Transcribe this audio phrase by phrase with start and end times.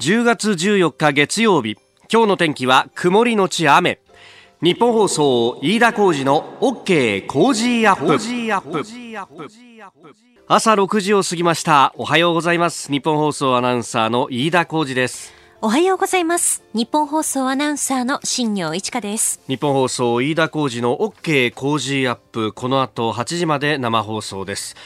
[0.00, 1.76] 10月14日月曜日
[2.10, 3.98] 今日の天気は曇りのち雨。
[4.62, 8.14] ニッポン放送飯田浩司の OK Cozy up。
[10.46, 11.92] 朝6時を過ぎました。
[11.96, 12.92] おはようございます。
[12.92, 15.34] ニッポン放送アナウンサーの飯田浩司です。
[15.60, 16.62] おはようございます。
[16.74, 19.40] ニッポン放送アナウンサーの新行市佳です。
[19.48, 22.52] ニッポン放送飯田浩司の OK Cozy up。
[22.52, 24.76] この後8時まで生放送です。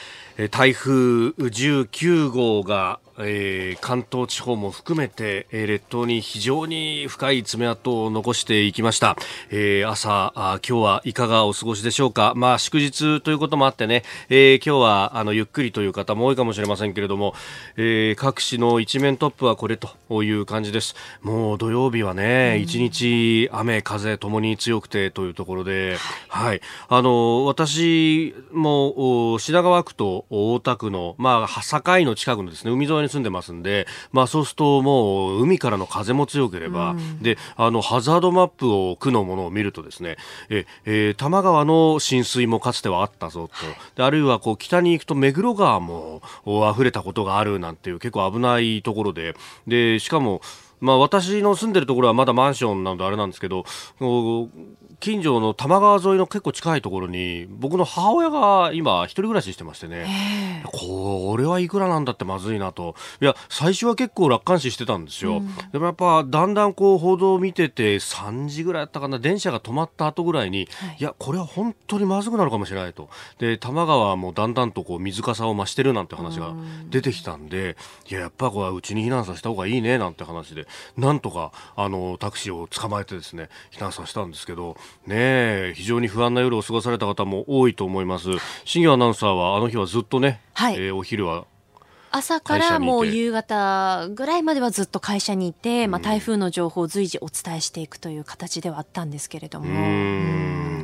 [0.49, 9.15] 台風19号がえー、関東地方も含めて、えー、列島に非常に深い爪痕を残していきました、
[9.49, 12.33] えー、朝あ今日はいかがお過ごしでしょうか。
[12.35, 17.35] まあ祝日ということもあってね、えー、今日はあのゆっくりという方も多いかもしれませんけれども、
[17.77, 20.95] えー、各紙の一面トップはこれという感じです。
[21.21, 40.17] もう土曜日はね一、日雨風ともに強くてというところで、はい、あの私も品川区と大田区のまあ境の近くのですね海沿いに住んでますんで、まあ、そうするともう海からの風も強ければ、うん、であのハザードマップを区のものを見るとですね
[40.49, 43.53] え、えー、多摩川の浸水もかつてはあったぞと。
[43.95, 49.35] であるいはこう北に行くと目黒川も溢れたことがあるなんていう結構危ないところで
[49.67, 50.41] でしかも
[50.83, 53.63] まあ、私の住んでるところはまだマンションなのであれなんですけど
[54.99, 60.63] 近所の多摩川沿いの結構近いところに僕の母親が今一人暮らししてましてね。
[60.65, 62.95] これはいくらなんだってまずいなと。
[63.21, 69.19] いや最初は結構楽観視してたんですよ、うん、でもやっぱだんだんこう報道を見てて3時ぐらいだったかな。
[69.19, 73.09] 電車が止まった後ぐらいに、はい、いやこれは本当にまずくなるかもしれないと。
[73.39, 76.53] で多摩川もだんだんとこう水かさを増してるなんて話が
[76.89, 77.75] 出てきたんで、
[78.09, 80.65] いややっぱこれはうちに避難させた方がいいねなんて話で
[80.97, 88.29] なんとかあのタクシーを捕まえてですね避難させたんですけどね非常に不安な夜を過ごされた方も多いと思います。
[88.65, 91.45] 新業アナウンサーはあの日はずっとね、はい、えー、お昼は
[92.11, 100.83] 朝からもう夕方ぐらいまではずっと会社にいて、まあ、台風の情報を随時お伝えしていくという形ではあったんですけれども。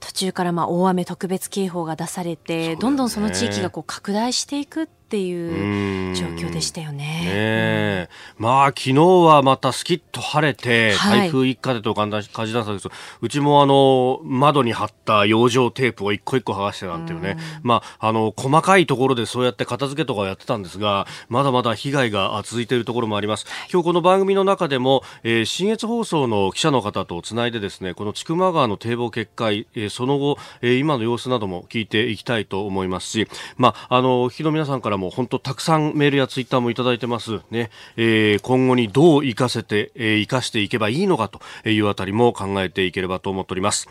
[0.00, 6.98] 途中からまあ大雨特別警報が出されて、ね、どんどんその地域がこう拡大していくっていう状況でしたよね。
[7.24, 23.46] ねまあ昨日はまたすきっと晴れて、台風一過でと感じだったんですけど、うちもあの窓に貼った養生テープを一個一個剥がしてなんていうね、まああの細かいところでそうやって片付けとかやってたんですが、まだまだ被害が続いているところもあります。
[23.72, 37.40] 今日この番組の中でも、えー、新越放送の記者の方とつないでですね、この千曲川の堤防決壊、えー、その後、えー、今の様子なども聞いていきたいと思いますし、まああの日の皆さんからも本当たくさんメールやツイッターもいただいてます。
[37.50, 43.88] ね、えー、今後にどう生かせて、えー、生かしていけばいいのかというあたりも考えていければと思っております。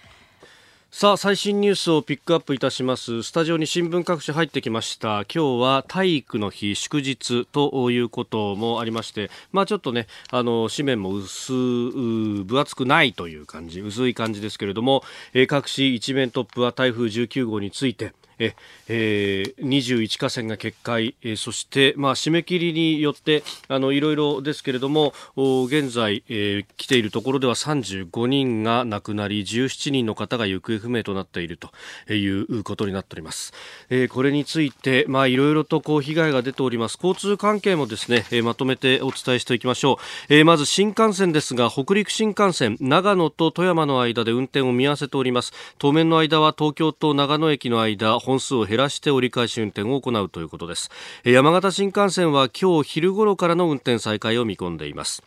[0.90, 3.22] さあ最新ニュースをピックアップいたします。
[3.22, 5.26] スタジオに新聞各紙入ってきました。
[5.32, 15.04] 今日は体育の日祝日ということもありましてまあちょっとねあの紙面も薄分厚くないという感じ薄い感じですけれども、
[15.34, 18.56] えー、各紙一面トップは台風19号についてえ
[18.88, 33.54] えー、21河川が決壊、えー、そして、まあ、締め切りによってあのいろいろですけれども現在、えー、来ているところでは35人が亡くなり17人の方が行方不明となっているということになっております、
[33.90, 36.98] えー、これについて、まあ、いろいろとこう被害が出ております。
[37.02, 40.00] 交通関係もですね、えー、まとめてお伝えしていきましょ
[40.30, 45.54] う、えー、まず新幹線ですが北陸新幹線長野と富山の間で運転を見合わせております。
[45.78, 50.92] 当面の間は東京と長野駅の間本数を減らして折り返し運転を行うということです。
[51.24, 55.24] 山形新幹線は今日昼頃からの運転再開を見込んでいます。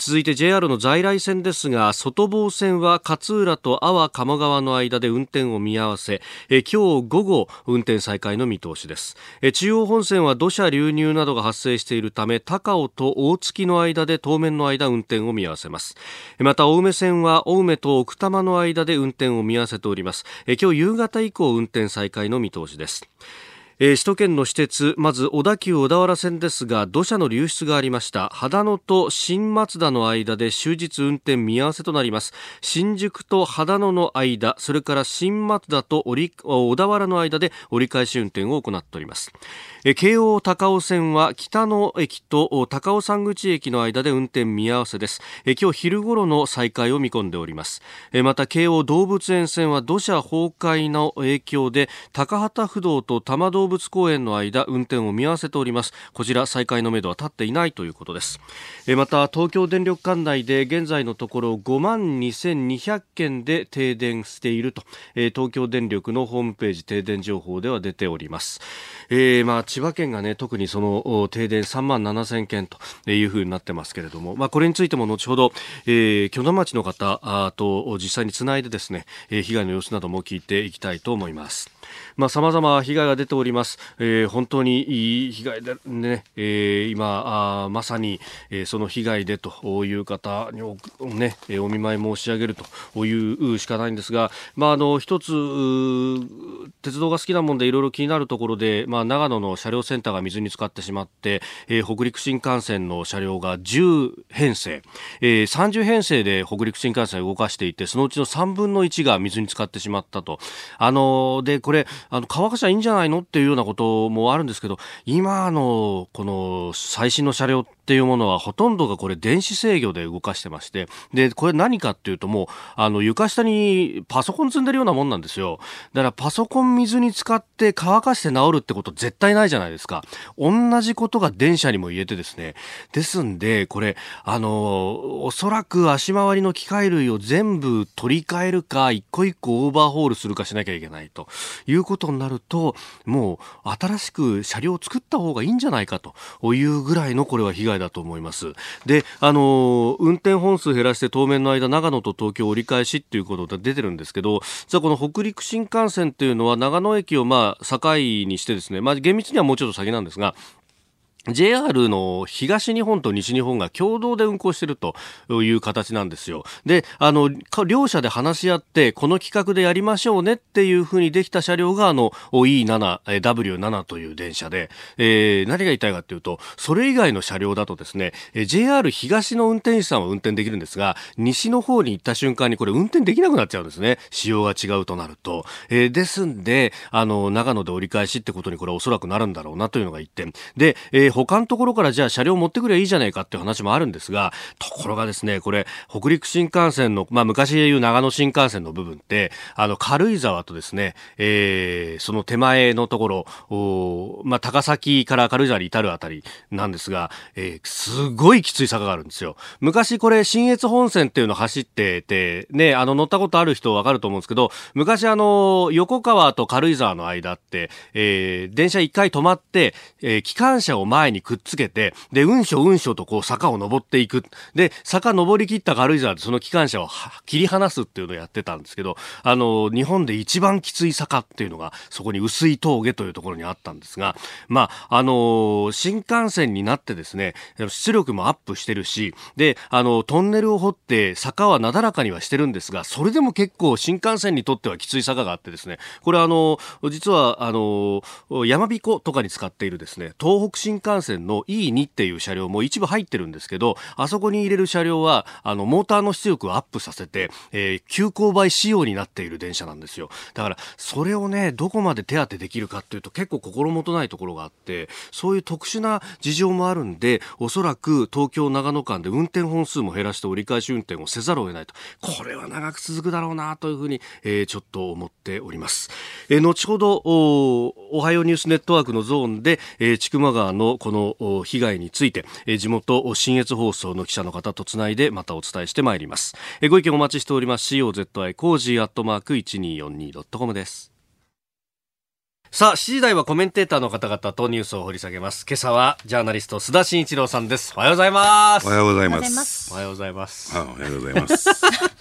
[0.00, 6.20] 続いて JR の在来線ですが外房線は勝浦と阿波鴨川の間で運転を見合わせ
[6.50, 9.16] 今日午後運転再開の見通しです。
[9.54, 15.94] 中央本線は土砂流入などが発生しているため高尾と大月の間で当面の間運転を見合わせます。
[16.40, 20.24] また青梅線は青梅と奥多摩の間で運転を見合わせております。
[20.60, 23.08] 今日夕方以降運転再開の見通しです。
[23.84, 28.28] えー、首都圏の私鉄まず小田急小田原線ですが土砂の流出がありました。
[28.32, 32.32] 秦野と新松田の間で終日運転見合わせとなります。
[32.60, 39.32] 新宿と秦野の間それから新松田と小田原の間で折り返し運転を行っております。
[39.84, 45.20] え京王高尾線は北野駅と高尾山口駅の間で運転見合わせです。
[45.44, 47.82] え今日昼頃の再開を見込んでおります。
[48.12, 55.92] えまた京王動物園線は土砂崩壊の影響で高畑不動と多摩動物物公園の間運転を見合わせております。
[56.12, 58.38] こちら再開のめどは立っていないということです。
[58.86, 64.82] えまた東京電力管内で現在のところ5万2200件で停電していると、
[65.14, 68.60] え東京電力のホームページ停電情報では出ております、
[69.08, 72.78] えー、まあ千葉県がね特にその停電3万7000件と
[73.10, 74.36] いうふうになってますけれども。
[74.36, 75.52] まあこれについても後ほど、
[75.86, 81.70] えー、巨大町の方と実際につないでですね、え被害の様子なども聞いていきたいと思います。
[82.16, 83.78] まあ、様々被害が出ております。
[83.98, 88.20] えー、本当にいい被害でね、えー、今、あまさに、
[88.50, 92.54] えー、その被害でという方にお,、ね、お見舞い申し上げる
[92.94, 95.32] というしかないんですが、まあ、あの、一つ、
[96.82, 104.82] 鉄道が好きなもんでいろいろ気になるところで、まあ、長野の車両センターが水に浸かってしまって、えー、北陸新幹線の車両が10編成、
[105.20, 110.38] えー、30編成で北陸新幹線を動かしていて、そのうちの3分の1が水に浸かってしまったと。
[110.78, 114.76] あの、で、ここれ、あの、乾かしゃいいんじゃないのっていうようなこともあるんですけど、
[115.06, 122.46] 今の、この最新の車両っていうものはほとんどがこれ電子制御で動かしてまして、で、これ何かっていうともう、
[122.76, 125.58] あの、床下にパソコン積んでるようなもんなんですよ。
[125.92, 130.04] だからパソコン水に使って乾かして治るってこと絶対ないじゃないですか。
[130.38, 132.54] 同じことが電車にも言えてですね。
[132.92, 141.26] ですんで、これ、あの、おそらく足回りの機械類を全部取り替えるか、一個一個オーバーホールするかしなきゃいけないと
[141.66, 142.76] いうことになると、
[143.06, 146.14] もう新しく車両を作った方がいいんじゃないかと
[146.54, 148.52] いうぐらいのこれは被害だと思います。
[148.86, 160.34] で、あの、運転本数減らして当面の間、長野と東京折り返しっていうことで出てるんですけど、じゃあこの北陸新幹線っていうのは長野駅をまあ境にしてですね、まあ厳密にはもうちょっと先なんですが、
[161.30, 164.94] JR の東日本と西日本が共同で運行していると
[165.30, 166.42] いう形なんですよ。
[166.66, 167.30] で、あの、
[167.64, 178.12] 両社で話し合って、この企画でやりましょうねっていうふうにできた車両が、あの、E7、W7 という電車で、えー、何が言いたいかというと、それ以外の車両だとですね、
[178.46, 183.98] JR 東の運転手さんは運転できるんですが、西の方に行った瞬間にこれ運転できなくなっちゃうんですね。
[184.10, 185.44] 仕様が違うとなると。
[185.68, 190.32] えー、ですんで、あの、長野で折り返しってことにこれおそらくなるんだろうなというのが一点。
[190.56, 209.36] で、えー他のところからじゃあ車両持ってくればいいじゃないかっていう話もあるんですが、ところがですね、これ、北陸新幹線の、まあ昔でいう長野新幹線の部分って、あの、軽井沢とですね、えー、その手前のところ、おまあ高崎から軽井沢に至るあたりなんですが、えー、すごいきつい坂があるんですよ。
[209.60, 224.24] 昔これ、新越本線っていうの走ってて、ね、あの、乗ったことある人わかると思うんですけど、昔あの、横川と軽井沢の間って、えー、電車一回止まって、えー、機関車を前前にくっつけて、で、うんしょうんしょとこう坂を登っていく。
[224.54, 226.88] で、坂登り切った軽井沢でその機関車を
[227.26, 234.16] 切り離すっていうのをやってたんですけど、あの、日本で一番きつい坂っていうのが、そこに薄い峠というところにあったんですが、
[234.48, 237.34] まあ、あの、新幹線になってですね、
[237.68, 246.58] 出力もアップしてるし、で、あの、トンネルを掘って坂はなだらかにはしてるんですが、それでも結構新幹線にとってはきつい坂があってですね、これあの、
[246.90, 248.02] 実は、あの、
[248.46, 260.10] 山彦とかに使っているですね、東北新幹幹線のの E2 っていう車両も一部入ってるんですけど、あそこに入れる車両は、あの、モーターの出力をアップさせて、えー、急勾配仕様になっている電車なんですよ。
[260.34, 271.74] だから、それをね、どこまで手当てできるかっていうと結構心もとないところがあって、そういう特殊な事情もあるんで、おそらく東京長野間で運転本数も減らして折り返し運転をせざるを得ないと。
[272.00, 275.90] これは長く続くだろうなというふうに、えー、ちょっと思っております。
[276.28, 282.24] えー、後ほどお、おはようニュースネットワークのゾーンで、えー、千曲川のこの被害について
[282.58, 286.34] 地元信越放送の記者の方とつないでまたお伝えしてまいります
[286.68, 290.90] ご意見お待ちしております cozy cozy アットマーク 1242.com です
[292.50, 295.46] さあ、7時台はコメンテーターの方々とニュースを掘り下げます。
[295.48, 297.72] 今朝はジャーナリスト須田慎一郎さんです。
[297.74, 298.66] おはようございます。
[298.66, 299.72] おはようございます。
[299.72, 300.54] おはようございます。
[300.54, 301.48] おはようございます。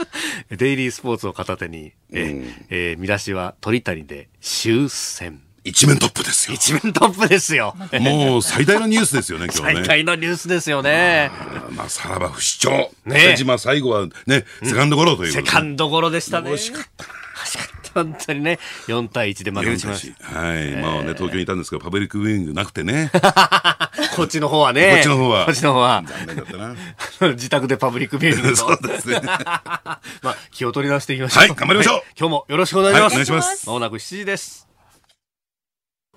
[0.51, 5.41] デイリースポーツを片手に、え、うん、えー、見出しは鳥谷で終戦。
[5.63, 6.55] 一面トップですよ。
[6.55, 7.75] 一面トップですよ。
[7.99, 9.85] もう最大のニュースですよね、今日ね。
[9.85, 11.29] 最大のニュースですよね。
[11.71, 12.89] まあ、さらば不死鳥。
[13.05, 16.51] ね島最後はね、セカンドゴロという、セカンドゴロでしたね。
[16.51, 17.09] 惜しかったな。
[17.43, 17.81] 惜しかった。
[17.93, 20.39] 本当にね、4対1で負けてしまいました。
[20.39, 20.71] はい。
[20.77, 23.11] まあね、東京にいたんですけど、パブリックウィングなくてね。
[24.15, 24.93] こっちの方はね。
[24.93, 25.45] こっちの方は。
[25.45, 26.03] こっちの方は。
[26.07, 26.75] 残念だったな。
[27.33, 29.21] 自宅でパブリックビューイングそうですね。
[29.25, 31.43] まあ、気を取り直していきましょう。
[31.43, 32.03] はい、頑張りましょう。
[32.17, 33.13] 今日もよろしくお願いします。
[33.13, 33.67] お願いします。
[33.67, 34.70] まもなく7時です。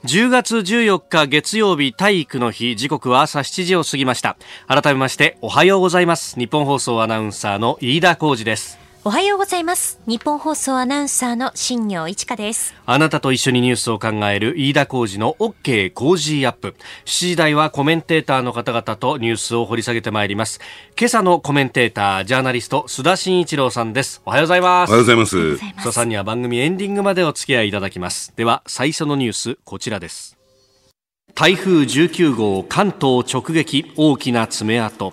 [0.04, 2.76] 10月14日月曜日体育の日。
[2.76, 4.36] 時刻は朝7時を過ぎました。
[4.68, 6.38] 改めましておはようございます。
[6.38, 8.83] 日本放送アナウンサーの飯田浩二です。
[9.06, 10.00] おはようございます。
[10.06, 12.74] 日本放送アナウンサーの新業一華です。
[12.86, 16.74] あなたと一緒にニュースを考える飯田浩二の OK 工事アップ。
[17.04, 20.58] 7時台はコメンテーターの方々とニュースを掘り下げてまいります。
[20.98, 24.22] 今朝のコメンテーター、ジャーナリスト、須田慎一郎さんです。
[24.24, 24.88] おはようございます。
[24.88, 25.36] おはようございます。
[25.36, 28.32] 須田さんには番組エンディングまでお付き合いいただきます。
[28.36, 30.38] では、最初のニュース、こちらです。
[31.34, 35.12] 台風19号関東直撃大きな爪痕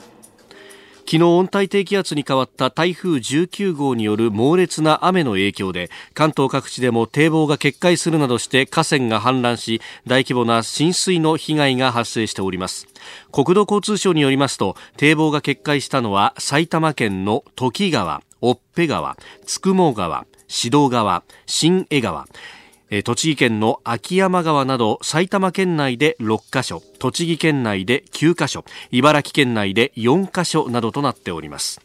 [1.11, 12.87] 昨日温帯低気圧に変わった台風19号による猛烈な雨の影響で関東各地でも堤防が決壊するなどして河川が氾濫し大規模な浸水の被害が発生しております。
[13.33, 22.25] 国土交通省によりますと堤防が決壊したのは埼玉県の土岐川、尾っ川、つくも川、指導川、新江川。
[23.03, 31.79] 栃木県の秋山川など埼玉県内で6カ所栃木県内で9カ所茨城県内で4カ所などとなっております。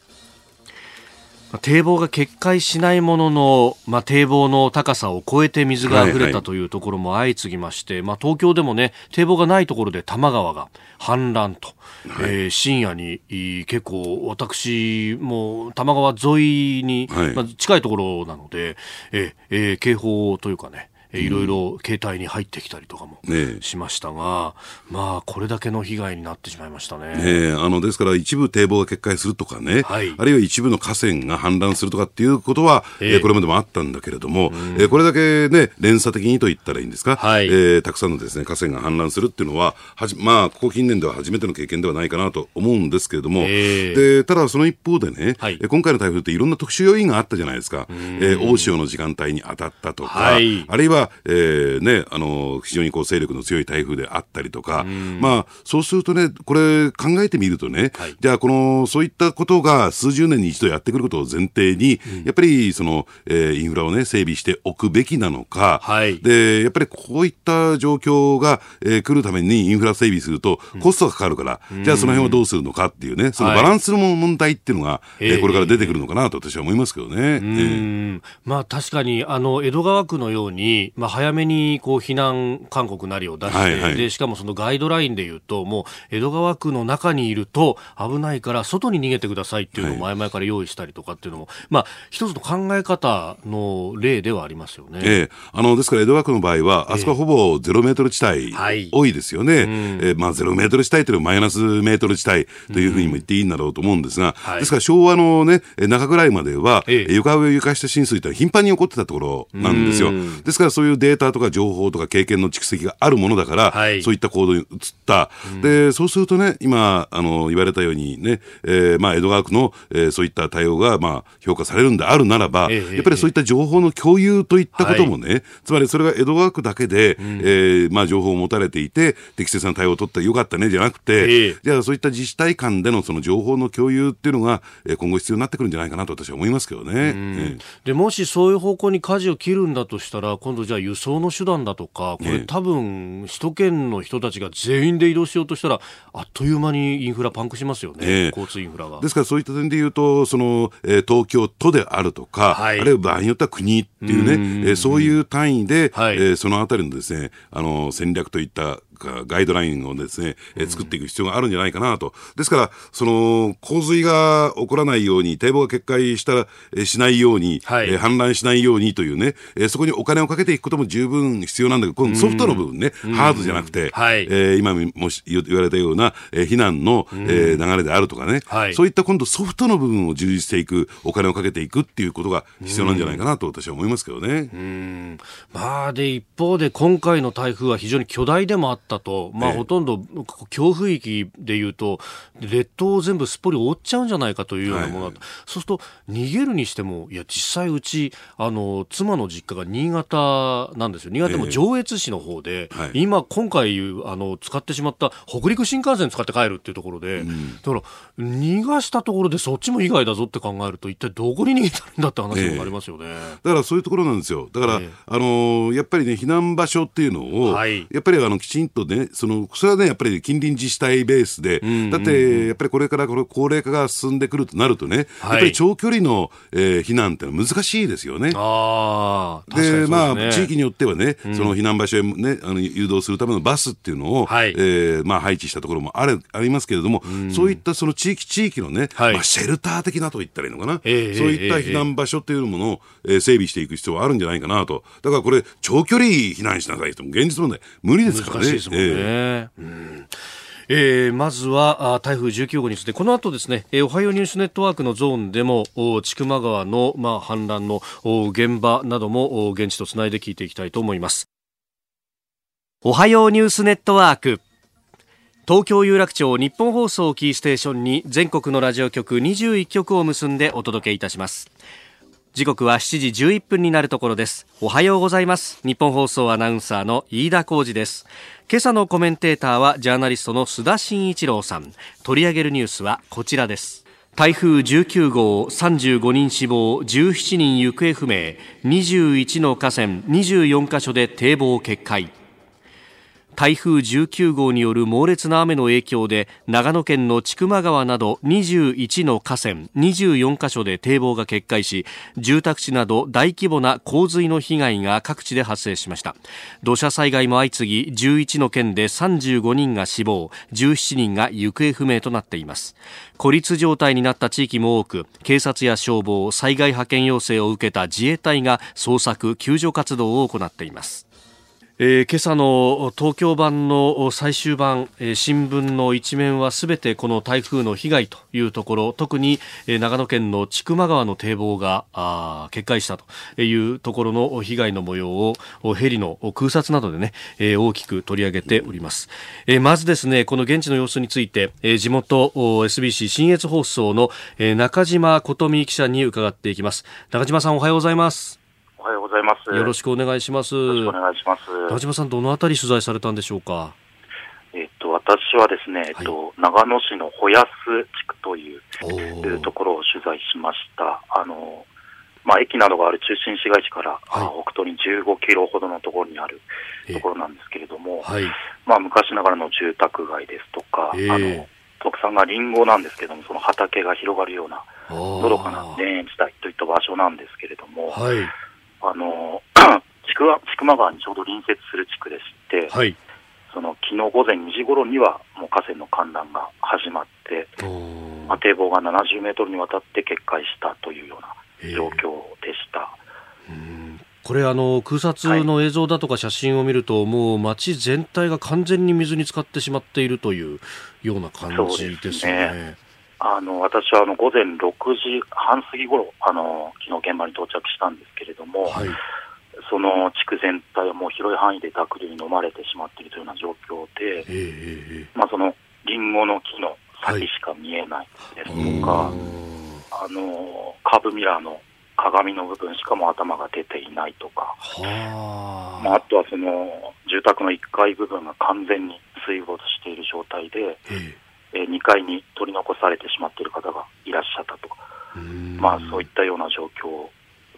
[1.62, 11.68] 堤防が決壊しないものの、まあ、堤防の高さを超えて水が溢れたというところも相次ぎまして、はいはい、まあ、東京でもね堤防がないところで多摩川が氾濫と、
[12.08, 13.20] はい、えー、深夜に
[13.66, 18.76] 結構私も多摩川沿いに、はい、まあ、近いところなので、
[19.12, 23.20] えーえー、警報というかねいろいろ携帯に入ってきたりとかも
[23.61, 24.54] しましたが、
[24.90, 27.50] ね、まあ、これだけの被害になってしまいましたね。
[27.50, 54.84] ねあのですから、一部堤防が決壊するとかね、はい、あるいは一部の河川が氾濫するとかっていうことは、えー、これまでもあったんだけれども、えー、これだけね、連鎖的にと言ったらいいんですか、はい、えー、たくさんのですね、河川が氾濫するっていうのは、はじまあ、ここ近年では初めての経験ではないかなと思うんですけれども、えー、でただその一方でね、はい、今回の台風っていろんな特殊要因があったじゃないですか、えー、大潮の時間帯に当たったとか、はい、あるいは、えーね、あの、非常にこう勢力の強い台風であったりとか、
[55.20, 77.16] まあ、そうするとね、これ考えてみるとね、はい、じゃあこの、そういったことが数十年に一度やってくることを前提に、うん、やっぱりその、えー、インフラをね、整備しておくべきなのか、はい、で、やっぱりこういった状況が、えー、来るためにインフラ整備するとコストがかかるから、うん、じゃあその辺はどうするのかっていうね、そのバランスの問題っていうのが、はい、えー、これから出てくるのかなと私は思いますけどね。
[77.16, 95.00] えー、まあ確かに、あの、江戸川区のように、まあ早めにこう避難勧告なりを出して、はいはい、でしかもそのガイドラインでいうともう江戸川区の中にいると危ないから外に逃げてくださいっていうのを前々から用意したりとかっていうのも、はい、まあ一つの考え方の例ではありますよね。
[95.02, 98.54] ええ、あのですから江戸川区の場合はあそこはほぼゼロメートル地帯、
[98.92, 99.66] 多いですよね。
[100.02, 100.14] ええ。
[100.14, 110.12] まあゼロメートル地帯というのはマイナスメートル地帯というふうにも言っていいんだろうと思うんですが、はい、ですから昭和のね中ぐらいまでは、ええ、床上床下浸水というのは頻繁に起こってたところなんですよ。
[110.44, 114.66] ですからそういうデータとか情報とか経験の蓄積があるものだから、はい、そういった行動に移っ
[115.06, 136.92] た、うん、でそうするとね、今あの言われたようにね、えーまあ、江戸川区の、えー、そういった対応が、まあ、評価されるんであるならば、えー、やっぱりそういった情報の共有といったこともね、はい、つまりそれが江戸川区だけで、うん、えー、まあ、情報を持たれていて、適切な対応を取ったらよかったねじゃなくて、えー、じゃあそういった自治体間でのその情報の共有っていうのが、えー、今後必要になってくるんじゃないかなと私は思いますけどね。
[136.95, 145.80] えー、でもしそういう方向に舵を切るんだとしたら、今度じゃあ輸送の手段だとか、これ多分、首都圏の人たちが全員で移動しようとしたら、
[146.12, 149.00] あっという間にインフラパンクしますよね、えー、交通インフラが。
[149.00, 162.14] ですからそういった点で言うと、そのえー、東京都であるとか、はい、あるいは場合によっては国っていうね、えー、そういう単位で、はい、えー、そのあたりのですね、あの戦略といったガイドラインをですね、え作っていく必要があるんじゃないかなと。
[162.36, 184.48] ですから、その、洪水が起こらないように、堤防が決壊したら、えしないように、はい、え氾濫しないようにというね、えそこにお金をかけていくことも十分必要なんだけど、このソフトの部分ね、ハードじゃなくて、はい、えー、今も言われたような、え避難の、え流れであるとかね、はい、そういった今度ソフトの部分を充実していく、お金をかけていくっていうことが必要なんじゃないかなと私は思いますけどね。
[184.52, 185.18] うん。
[185.52, 190.02] まあ、で、一方で今回の台風は非常に巨大でもあったと、まあ、ほとんど
[190.50, 191.98] 強風域でいうと、
[192.40, 207.82] 列島を全部すっぽり覆っちゃうんじゃないかというようなものだ、はいはい、そうすると、逃げるにしても、いや、実際うち、あの妻の実家が新潟なんですよ、新潟も上越市の方で、えーはい、今、今回あの使ってしまった北陸新幹線使って帰るっていうところで、うん、だから、
[208.18, 228.33] 逃がしたところでそっちも被害だぞって考えると、一体どこに逃げたらいいんだって話もありますよね、えー、だからそういうところなんですよ、だから、えー、あのやっぱりね、避難場所っていうのを、はい、やっぱりあのきちんとね、その、それはね、やっぱり近隣自治体ベースで、だって、やっぱりこれからこれ高齢化が進んでくるとなるとね、はい、やっぱり長距離の、えー、避難って難しいですよね。
[228.35, 237.02] あで、ね、まあ、地域によってはね、その避難場所へね、あの誘導するためのバスっていうのを、はい、えー、まあ、配置したところもあるありますけれども、
[237.33, 244.85] そういったその地域地域のね、はい、まあ、シェルター的なと言ったらいいのかな、えー、そういった避難場所っていうものを、えー、整備していく必要はあるんじゃないかなと。
[245.02, 248.59] だからこれ、長距離避難しなさいとも、現実問題、無理ですからね。
[248.70, 248.94] ですもんね。
[248.96, 250.06] えーうん。
[250.68, 252.92] えー、まずは台風19号について。
[252.92, 255.64] この後ですね、えー、おはようニュースネットワークのゾーンでも
[256.02, 257.80] 千曲川の、まあ、氾濫の
[258.30, 261.28] 現場なども現地とつないで聞いていきたいと思います。
[262.82, 264.40] おはようニュースネットワーク。
[265.49, 271.49] 東京有楽町日本放送キーステーションに全国のラジオ局21局を結んでお届けいたします
[272.36, 274.46] 時刻は7時11分になるところです。
[274.60, 275.58] おはようございます。
[275.64, 278.04] 日本放送アナウンサーの飯田浩二です。
[278.50, 281.72] 今朝のコメンテーターはジャーナリストの須田慎一郎さん。
[282.02, 283.86] 取り上げるニュースはこちらです。
[284.16, 288.34] 台風19号35人死亡17人行方不明
[288.66, 292.10] 21の河川24カ所で堤防決壊。
[293.36, 301.84] 台風19号による猛烈な雨の影響で長野県の千曲川など21の河川24カ所で堤防が決壊し
[302.16, 306.16] 住宅地など大規模な洪水の被害が各地で発生しました。
[306.62, 312.74] 土砂災害も相次ぎ11の県で35人が死亡17人が行方不明となっています。
[313.18, 321.05] 孤立状態になった地域も多く警察や消防災害派遣要請を受けた自衛隊が捜索救助活動を行っています。
[321.78, 335.35] えー、今朝の東京版の最終版、えー、新聞の一面はすべてこの台風の被害というところ特に、えー、長野県の千曲川の堤防があ決壊したというところの被害の模様を
[335.75, 339.11] ヘリの空撮などでね、えー、大きく取り上げております、
[339.47, 346.87] えー、まずですねこの現地の様子について、えー、地元 SBC 新越放送の、えー、中島琴美記者に伺っていきます。
[347.11, 348.45] 中島さんおはようございます。
[348.86, 349.50] はようございます。
[349.52, 350.54] よろしくお願いします。
[350.54, 351.68] よろしくお願いします。
[351.68, 353.74] 田島さん、どのあたり取材されたんでしょうか？
[354.54, 358.62] えっと、私はですね、えっと、長野市の保安地区という
[359.42, 361.02] ところを取材しました。
[361.10, 361.66] あの、
[362.24, 366.40] まあ、駅などがある中心市街地から、はい、北東に15キロほどのところにある
[366.92, 368.24] ところなんですけれども、はい、
[368.66, 371.46] まあ、昔ながらの住宅街ですとか、あの
[371.82, 378.16] 特産がりんごなんですけども、その畑が広がるような、のどかな田園地帯といった場所なんですけれども、はい、
[378.90, 379.42] あの
[380.06, 382.96] 千曲千曲川にちょうど隣接する地区でして、はい、
[383.52, 387.48] その昨日午前2時頃にはもう河川の氾濫が始まって、
[388.28, 392.96] まあ、堤防が70メートルにわたって決壊したというような状況でした。
[394.22, 400.58] これあの空撮の映像だとか写真を見ると、はい、もう街全体が完全に水に浸かってしまっているという
[401.02, 402.76] ような感じですね。
[403.18, 408.88] あの私はあの午前6時半過ぎごろあの昨日現場に到着したんですけれども、はい、
[409.70, 415.54] その地区全体はもう広い範囲で濁流に飲まれてしまっているというような状況で、えー、まあ、その
[415.86, 419.14] りんごの木の先しか見えないですとか、はい、
[419.92, 421.60] あのカーブミラーの
[421.96, 424.54] 鏡の部分しかも頭が出ていないとか、
[425.82, 426.68] まあ、あとはその
[427.08, 431.25] 住宅の1階部分が完全に水没している状態で、えー
[431.56, 434.69] えー、2階に取り残されてしまっている方がいらっしゃったと、
[435.60, 437.08] まあ、そういったような状況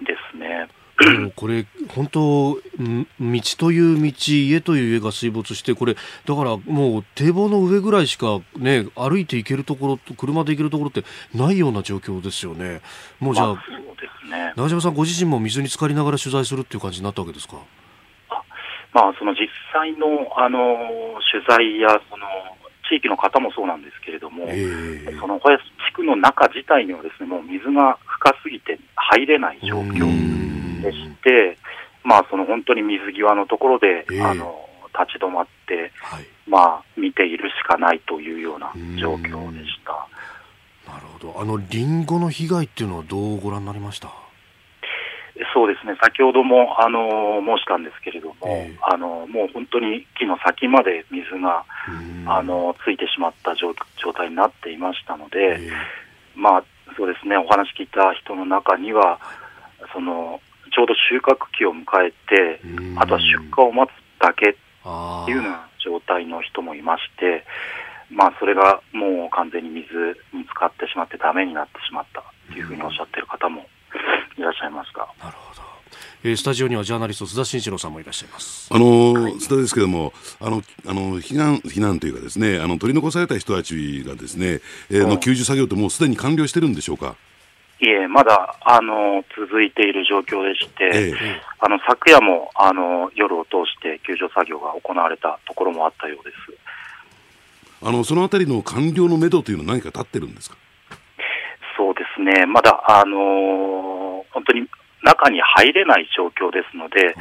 [0.07, 0.69] ですね。
[1.37, 2.21] これ、本当、
[2.55, 2.61] 道
[3.57, 6.01] という道、家という家が水没して、これ、だ
[6.35, 12.81] からもう堤防の上ぐらいしか、ね、歩いて行けるところ、車で行けるところってないような状況ですよね。
[13.21, 17.59] もうじゃあ、まあ、そうですね、長島さん、ご自身も水に浸かりながら取材するっていう感じになったわけですか？
[18.31, 18.43] あ
[18.93, 20.07] まあ、その実際の
[20.37, 20.59] あの
[21.31, 22.27] 取材やその
[22.89, 31.59] 地域の方もそうなんですけれども、えー、その小安地区の中自体にはですねもう水が深すぎて入れない状況でして、
[32.05, 40.09] まあ、その本当に水際のところで、えー、あの立ち止まって、はい、まあ、見ているしかないというような状況でした。
[40.91, 41.41] なるほど。
[41.41, 44.09] あの、リンゴの被害っていうのはどうご覧になりました？
[45.55, 51.65] そうですね、先ほどもあの申したんですけれども、えー、あのもう本当に木の先まで水が
[52.27, 53.75] あのついてしまった状
[54.13, 55.71] 態になっていましたので、えー、
[56.35, 56.65] まあ
[56.97, 59.21] そうですね、お話聞いた人の中には、
[59.93, 60.41] その
[60.75, 62.61] ちょうど収穫期を迎えて、
[62.97, 64.55] あとは出荷を待つだけっ
[65.25, 67.45] ていうような状態の人もいまして、
[68.11, 69.85] まあ、それがもう完全に水
[70.33, 73.67] に浸かってしまって、だめになってしまったというふうにおっしゃってる方も
[74.39, 75.01] いらっしゃいました。
[75.23, 75.63] なるほど。
[76.25, 78.85] ええー、スタジオにはジャーナリスト須田慎一郎さんもいらっしゃいますあの
[79.39, 87.15] 須田ですけどもあのあの避難避難というかですねあの取り残された人たちがですね、えー、の救助作業ってもうすでに完了してるんでしょうか？
[87.81, 96.37] いえ、まだ、あの、続いている状況でして、ええ、あの、昨夜も、あの、夜を通して救助作業が行われたところもあったようです。
[97.81, 100.57] あの、そのあたりの完了のめどというのは何か立ってるんですか？
[101.77, 103.98] そうですね、まだ、あのー、
[104.39, 104.69] 本当に
[105.03, 107.15] 中に入れない状況ですので、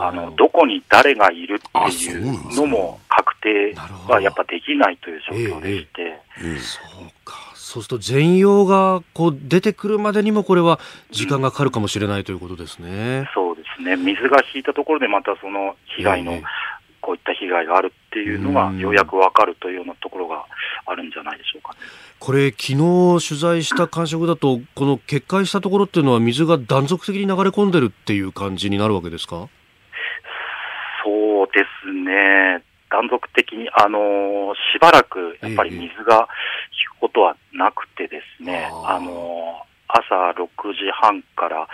[0.00, 3.74] あのどこに誰がいるっていうのも確定
[4.08, 6.02] はやっぱできないという状況でして。
[6.02, 6.58] ええ。
[6.58, 7.52] そうか。
[7.54, 10.78] そうすると全容がこう出てくるまでにもこれは
[11.10, 13.28] 時間がかかるかもしれないということですね。
[13.34, 13.96] そうですね。
[13.96, 16.40] 水が引いたところでまたその被害の、
[17.04, 20.46] こういった被害があるっていうのがようやくわかるというようなところが
[20.86, 21.78] あるんじゃないでしょうか、ね、
[22.18, 29.48] これ昨日取材した感触だとこの決壊したところっていうのは水が断続的に流れ込んでるっていう感じになるわけですか？
[31.04, 32.62] そうですね。
[32.88, 36.28] 断続的に、あのー、しばらくやっぱり水が
[36.72, 41.68] 引くことはなくてですね、あのー、朝6時半から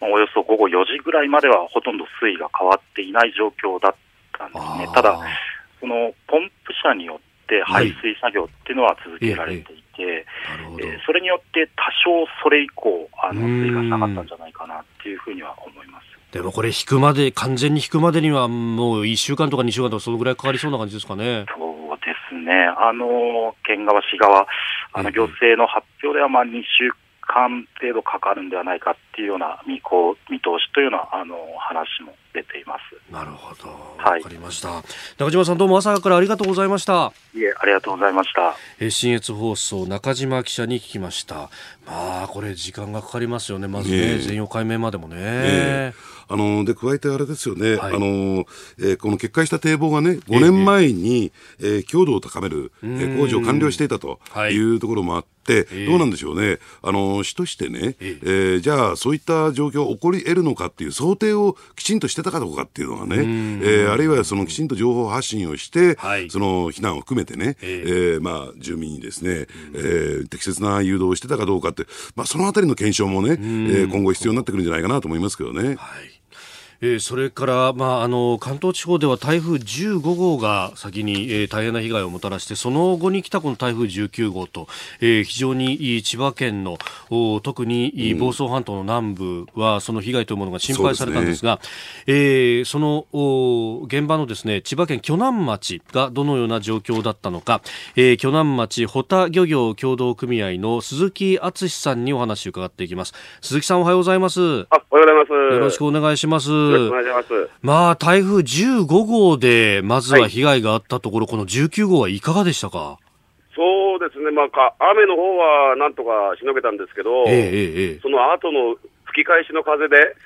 [0.00, 3.94] およそ午後4時ぐらいまではほとんど水位が変わっていない状況だっ
[4.38, 4.88] たんですね。
[4.94, 5.18] ただ、
[5.80, 10.26] そのポンプ車によって排水作業っていうのは続けられていて、はいえ
[10.80, 16.12] えー、それによって多少それ以降、あの水位が下がったんじゃないかなっていうふうには思います。
[16.32, 21.44] でもこれ、引くまで、完全に引くまでには、もう1週間とか2週間とか、そのぐらいかかりそうな感じですかね。
[21.54, 24.46] そうですね、あの県側、市側、
[24.94, 26.90] あの行政の発表では、まあ、2週
[27.20, 32.91] 間程度かかるんではないかっていうような見こ見通しというようなあの話も出ています。
[33.12, 33.68] なるほど。
[33.68, 34.84] わかりました、はい、
[35.18, 37.12] 中島さんどうも朝からありがとうございました。
[37.34, 38.56] いえ、ありがとうございました。
[38.80, 41.50] え新越放送中島記者に聞きました。
[41.86, 43.68] まあこれ時間がかかりますよね。
[43.68, 45.16] まずね、全容解明までもね。
[45.18, 48.46] えーあので加えてあれですよね、はい、あの
[48.78, 54.18] えー、この決壊した堤防がね、5年前に、えー、えー、強度を高める、えー、工事を完了していたと
[54.50, 55.41] いうところもあって、はい、
[55.86, 58.26] どうなんでしょうね、あの市としてね、ええ。
[58.56, 75.76] ー、じゃあ、そういった状況起こり得るのかっていう想定をきちんとしてたかどうかっていうのがね、えー、あるいはそのきちんと情報発信をして、はい、その避難を含めてね、えー、えー、まあ、住民にですね、えー、適切な誘導をしてたかどうかって、まあ、そのあたりの検証もね、えー、今後必要になってくるんじゃないかなと思いますけどね。
[75.76, 76.21] はい
[76.82, 84.66] えー、それから、まあ、あの関東地方では台風15号が先に、えー、大変な被害をもたらしてその後に来たこの台風19号と、
[85.00, 86.76] えー、非常に千葉県の
[87.42, 91.68] 特に房総半島の南部はその被害というものが心配されたんですがそ、ね、
[92.06, 93.06] えー、その
[93.86, 97.62] 現場のですね千葉県鋸南町がどのような状況だったのか、
[97.94, 103.14] えー、鋸南町穂田漁業協同組合の鈴木敦さんにお話を伺っていきます。
[103.40, 104.66] 鈴木さんおはようございます。
[104.70, 105.54] あおはようございます。
[105.54, 106.50] よろしくお願いします。
[106.50, 107.50] よろしくお願いします。
[107.62, 112.98] まあ、台風15号で、まずは被害があったところ、はい、この19号はいかがでしたか？
[113.54, 120.16] そうですね、まあか、雨の方はなんとかしのげたんですけど、えええ、その後の吹き返しの風で、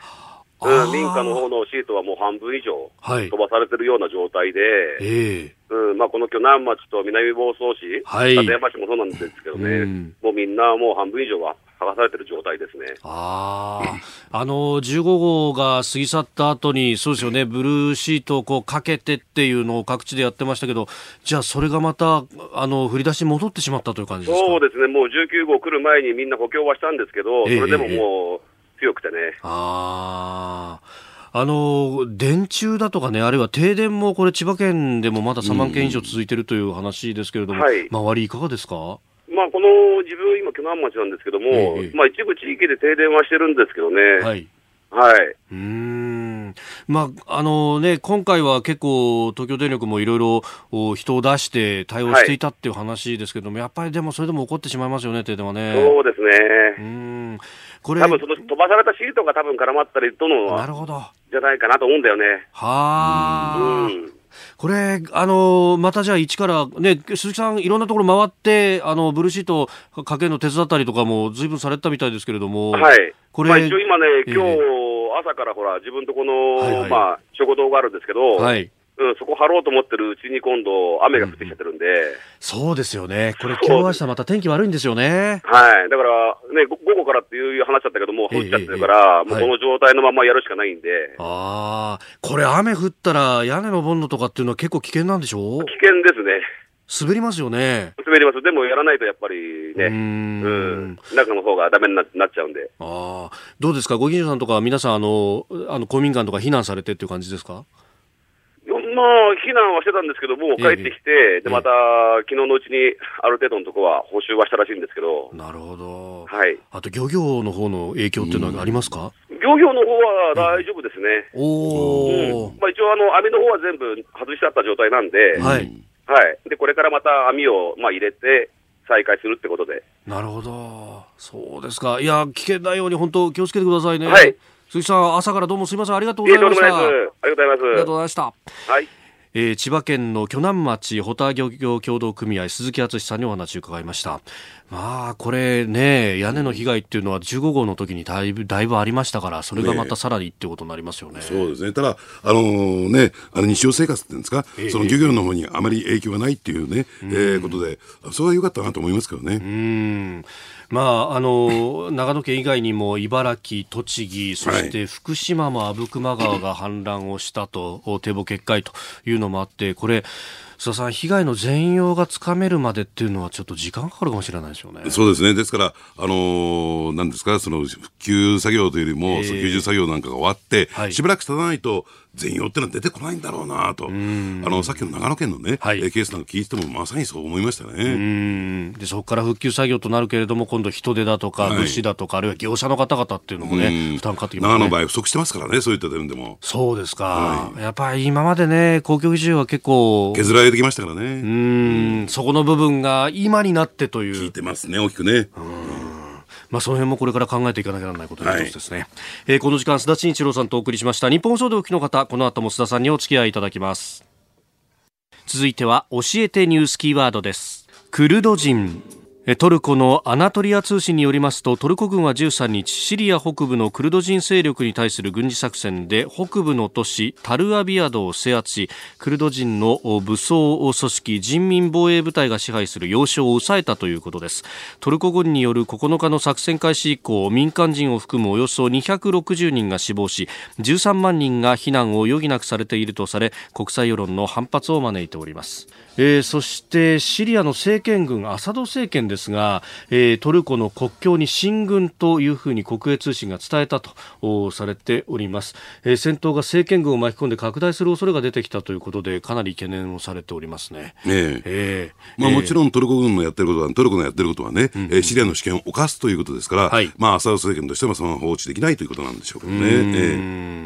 [0.63, 2.91] うん、民家の方のシートはもう半分以上
[3.29, 4.67] 飛ばされてるような状態で、は
[5.03, 12.87] いうんまあ、この鋸南町と南房総市、はい、立山市もそうなんですけどね、うん、もうみんなもう半分以上は剥がされてる状態ですね。
[13.03, 13.83] あ
[14.33, 20.89] あ、あの15号が過ぎ去った後に、そうですよね、ブルーシートをこうかけてっていうのを各地でやってましたけど、
[21.25, 24.47] じゃあ、それがまたあの降り出しに戻ってしまったという感じですか？
[24.47, 29.15] そうですね、もう19号来る前にみんな補強はしたんですけど、それでももう強くてね。
[29.19, 31.17] えああ。
[31.33, 38.99] あの電柱だとかね、あるいは停電もこれ、千葉県でもまだ3万件以上続いているという話ですけれども、はい、周り、いかがですか？
[39.37, 44.01] まあ、この自分、今、鋸南町なんですけども、ええ、まあ、一部地域で停電はしてるんですけどね。
[44.25, 44.49] はい。
[44.91, 45.37] はい。
[45.53, 46.55] うん。
[46.89, 50.41] まあ、あのね、今回は結構、東京電力もいろいろ
[50.95, 55.75] 人を出して対応していたっていう話ですけども、はい、やっぱりでもそれでも起こってしまいますよね、停電はね。
[55.75, 56.31] そうですね。
[56.79, 57.39] うん。
[57.83, 58.01] これ。
[58.01, 60.57] 多分その飛ばされたシートが多分絡まったりとの。
[60.57, 61.03] なるほど。
[61.31, 62.47] じゃないかなと思うんだよね。
[62.53, 63.59] はあ。
[63.61, 64.16] うん。
[64.57, 69.69] これ、あのまたじゃあ一からね、鈴木さんいろんなところ回って、あの、ブルーシート
[70.05, 72.73] かけるの手伝ったりとかも随分されたみたいですけれども。
[72.73, 73.15] はい。
[73.33, 74.59] これ、まあ、一応今ね、今日、
[75.21, 78.71] 朝からほら、自分とこの、はいはい、まあ、食堂があるんですけど、はい。
[78.99, 81.93] うん、そこ張ろうと思ってるうちに今度、雨が降ってきちゃってるんで、うん、
[82.41, 85.43] そうですよね、これ、今日明日また天気悪いんですよね。
[85.45, 95.65] はい、だからね、午後からっていう話だったけど、もう降っちゃってるから、えーえー、もうこの状態のままやるしかないんで、はい、ああ、これ、雨降ったら屋根のボンドとかっていうのは結構危険なんでしょう？
[95.65, 96.41] 危険ですね。
[97.01, 97.95] 滑りますよね。
[98.07, 98.41] 滑ります。
[98.43, 102.71] でもやらないとやっぱりね、うん,、中の方がダメになっちゃうんで。
[102.79, 103.37] ああ。
[103.59, 103.97] どうですか？
[103.97, 107.65] ご近所さんとか皆さん、あの、あの、公民館とか避難されてっていう感じですか？
[108.67, 111.71] まあ、避難はしてたんですけど、もう帰ってきて、ええ、で、また、
[112.27, 115.31] 昨日のうちにある程度のところは補修はしたらしいんですけど。
[115.33, 116.27] なるほど。
[116.27, 116.59] はい。
[116.73, 121.31] あと、漁業の方の影響っていうのはありますか、漁業の方は大丈夫ですね。
[121.35, 125.71] おお、うん、まあ、一応、あの、網の方は全部外してあった状態なんで、はい。
[126.07, 126.39] はい。
[126.49, 128.51] で、これからまた網を、まあ、入れて、
[128.89, 129.83] 再開するってことで。
[130.07, 131.05] なるほど。
[131.19, 132.01] そうですか。
[132.01, 134.07] いや、危険なように本当気をつけてくださいね。
[134.07, 134.35] はい。
[134.69, 135.95] 鈴木さん、朝からどうもすみません。
[135.95, 136.67] ありがとうございました。
[136.67, 137.63] ありがとうございます。
[137.63, 138.23] ありがとうございました。
[138.23, 138.33] は
[138.81, 138.89] い。
[139.39, 144.23] えー、千葉県の鋸南町ホタ漁業協同組合鈴木敦さんにお話を伺いました
[144.71, 157.79] まあこれね屋根の被害っていうのは15号の時にだいぶだいぶありましたからそれがまたさらにってことになりますよね、ね、そうですねただあのー、ねあの日常生活っていうんですか、えー、その漁業の方にあまり影響がないっていうね、えー、ことで
[158.13, 160.25] それは良かったなと思いますけどねうん
[160.69, 168.73] まあ、あの長野県以外にも茨城、栃木、そして福島も阿武隈川が氾濫をしたと、堤防決壊と
[169.05, 170.05] いうのもあって、これ、
[170.59, 174.91] 須田さん、被害の全容がつかめるまでっていうのは、ちょっと時間かかるかもしれないですよね。
[174.91, 175.35] そうですね。
[175.35, 188.73] ですから、あのー、なんですか、その復旧作業というよりも、えー、救助作業なんかが終わって、はい、しばらく経たないと、全容ってのは出てこないんだろうなと、あのさっきの長野県のね、はい、ケースなんか聞いても、まさにそう思いましたね。
[188.79, 196.39] でそこから復旧作業となるけれども、今度、人手だとか、物資だとか、はい、あるいは業者の方々っていうのもね、負担かかってきます、ね、長野の場合、不足してますからね、そういった点でも。
[196.41, 201.03] そうですか、はい、やっぱり今までね、公共事業は結構、削られてきましたからね。
[201.03, 201.27] う
[202.05, 204.15] ん、そこの部分が今になってという。
[204.15, 205.29] 聞いてますね、大きくね。
[206.51, 208.89] まあ、その辺もこれから考えていかなきゃならないことの一つですね、はい、
[209.27, 211.11] えー、この時間須田慎一郎さんとお送りしました。
[211.11, 214.05] 日本総動機の方この後も須田さんにお付き合いいただきます。
[215.27, 217.67] 続いては教えてニュースキーワードです。
[217.91, 218.81] クルド人
[219.35, 234.45] トルコのアナトリア通信によりますとトルコ軍は13日シリア北部のクルド人勢力に対する軍事作戦で北部の都市タルアビアドを制圧しクルド人の武装組織人民防衛部隊が支配する要衝を抑えたということです。
[234.79, 240.29] トルコ軍による9日の作戦開始以降民間人を含むおよそ260人が死亡し
[240.61, 245.67] 13万人が避難を余儀なくされているとされ国際世論の反発を招いております。
[245.99, 260.95] えー、そしてシリアの政権軍アサド政権ですが、えー、トルコの国境に進軍というふうに国営通信が伝えたとされております、えー、戦闘が政権軍を巻き込んで拡大する恐れが出てきたということでかなり懸念をされておりますね。
[261.05, 261.93] ねえ。
[262.19, 269.61] ー、まあ、もちろんトルコ軍のやってることはトルコのやってることはね、うん、えー、シリアの主権を犯すということですから、はい、まあ、アサド政権としてもその放置できないということなんでしょうけどね。
[269.63, 269.71] え